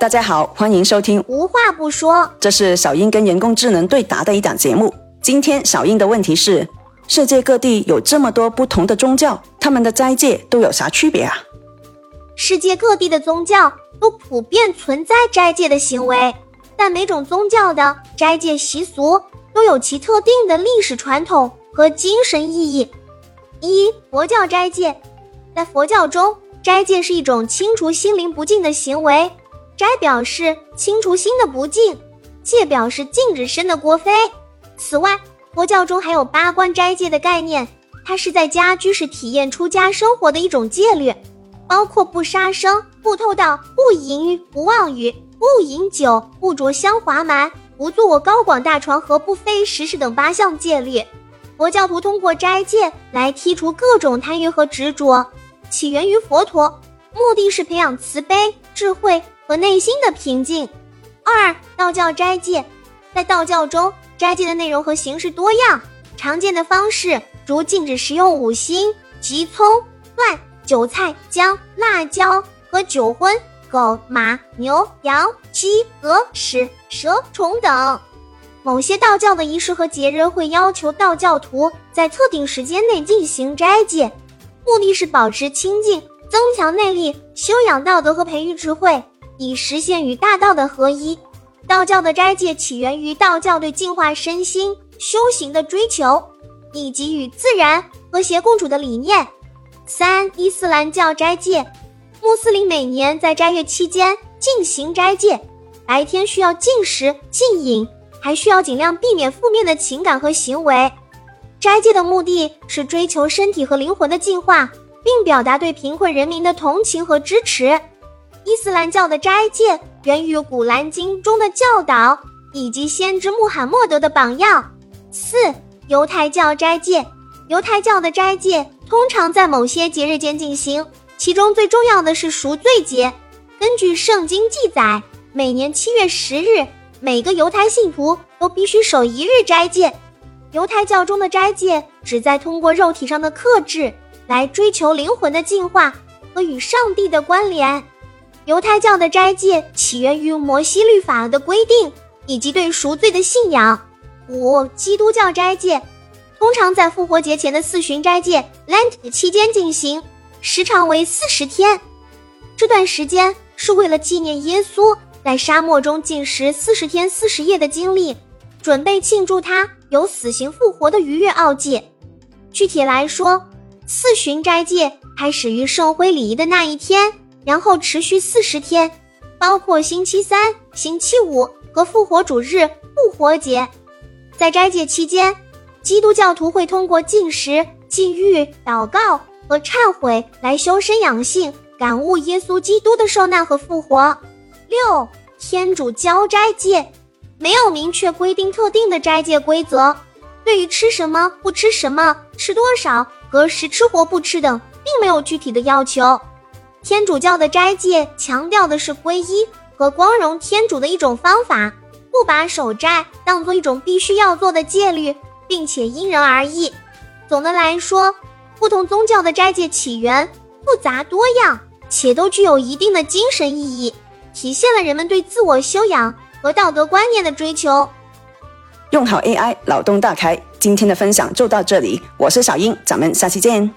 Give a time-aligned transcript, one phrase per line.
[0.00, 2.26] 大家好，欢迎收听，无话不说。
[2.40, 4.94] 这是小英跟人工智能对答的一档节目。
[5.20, 6.66] 今天小英的问题是：
[7.06, 11.34] 世界各地有这么多不同的宗教，他们的斋戒都有啥区别啊？
[12.34, 16.34] 世界各地的宗教都普遍存在斋戒的行为，
[16.78, 19.20] 但每种宗教的斋戒习俗
[19.52, 22.90] 都有其特定的历史传统和精神意义。
[23.60, 24.96] 一、佛教斋戒，
[25.54, 29.30] 在佛教中，斋戒是一种清除心灵不净的行为。
[29.80, 31.98] 斋表示清除心的不净，
[32.42, 34.12] 戒表示禁止身的过非。
[34.76, 35.18] 此外，
[35.54, 37.66] 佛教中还有八关斋戒的概念，
[38.04, 41.10] 它是在家居时体验出家生活的一种戒律，
[41.66, 51.02] 包括不杀生、不偷盗、不淫欲、不妄语、不饮酒、不着香华蛮、不坐卧高广大床和不非食事等八项戒律。
[51.56, 55.26] 佛教徒通过斋戒来剔除各种贪欲和执着，
[55.70, 56.78] 起源于佛陀，
[57.12, 59.22] 目的是培养慈悲、智慧。
[59.50, 60.68] 和内心的平静。
[61.24, 62.64] 二、道教斋戒，
[63.12, 65.80] 在道教中，斋戒的内容和形式多样。
[66.16, 69.66] 常见的方式如禁止食用五辛、即葱、
[70.14, 72.40] 蒜、韭菜、姜、辣椒
[72.70, 73.36] 和酒荤、
[73.68, 78.00] 狗、马、牛、羊、鸡、鹅、屎、蛇、虫等。
[78.62, 84.12] 某些道教的仪式和节日会要求道教徒在特定时间内进行斋戒，
[84.64, 89.02] 目的是保持清净、增强内力、修养道德和培育智慧。
[89.42, 91.18] 以实现与大道的合一。
[91.66, 96.22] 道教的斋戒起源于道教对净化身心、修行的追求，
[96.74, 99.26] 以及与自然和谐共处的理念。
[99.86, 101.66] 三、伊斯兰教斋戒，
[102.22, 105.40] 穆斯林每年在斋月期间进行斋戒，
[105.86, 107.88] 白天需要禁食禁饮，
[108.20, 110.92] 还需要尽量避免负面的情感和行为。
[111.58, 114.70] 斋戒的目的是追求身体和灵魂的净化，
[115.02, 117.80] 并表达对贫困人民的同情和支持。
[118.44, 122.18] 伊斯兰教的斋戒源于《古兰经》中的教导，
[122.52, 124.72] 以及先知穆罕默德的榜样。
[125.10, 125.36] 四、
[125.88, 127.06] 犹太教斋戒，
[127.48, 130.86] 犹太教的斋戒通常在某些节日间进行，
[131.18, 133.12] 其中最重要的是赎罪节。
[133.58, 136.66] 根据圣经记载，每年七月十日，
[136.98, 139.92] 每个犹太信徒都必须守一日斋戒。
[140.52, 143.92] 犹太教中的斋戒旨在通过肉体上的克制，
[144.30, 145.92] 来追求灵魂的净化
[146.32, 147.82] 和与上帝的关联。
[148.44, 151.92] 犹太教的斋戒起源于摩西律法的规定，
[152.26, 153.88] 以及对赎罪的信仰。
[154.28, 155.82] 五、基督教斋戒
[156.38, 160.00] 通常在复活节前的四旬斋戒 （Lent） 期间进行，
[160.40, 161.80] 时长为四十天。
[162.56, 168.16] 这段时间是为了纪念耶稣在沙漠中进食四十天四十夜的经历，
[168.62, 171.82] 准备庆祝他由死刑复活的逾越奥迹。
[172.52, 173.44] 具体来说，
[173.92, 177.12] 四旬斋戒开始于圣灰礼仪的那一天。
[177.44, 178.88] 然后持续四十天，
[179.36, 183.66] 包括星期三、星期五和复活主日复活节。
[184.38, 185.34] 在斋戒期间，
[185.82, 194.16] 基督教徒会通过进食、禁欲、祷告和忏悔来修身养性，感悟耶稣基督的受难和复活。
[194.68, 196.92] 六、天主教斋戒
[197.40, 199.96] 没有明确规定特定的斋戒规则，
[200.44, 206.20] 对于吃什么、不吃什么、吃多少、何时吃或不吃等，并没有具体的要求。
[206.82, 209.46] 天主教的斋戒强调的是皈依
[209.76, 211.72] 和光荣天主的一种方法，
[212.10, 215.14] 不把守斋当做一种必须要做的戒律，
[215.46, 216.72] 并且因人而异。
[217.28, 218.12] 总的来说，
[218.58, 220.28] 不同宗教的斋戒起源
[220.64, 221.58] 复杂多样，
[221.88, 223.94] 且都具有一定的精神意义，
[224.34, 226.12] 体现了人们对自我修养
[226.42, 227.88] 和道德观念的追求。
[228.90, 230.36] 用好 AI，脑洞大开。
[230.58, 233.70] 今天的分享就到这里，我是小英，咱们下期见。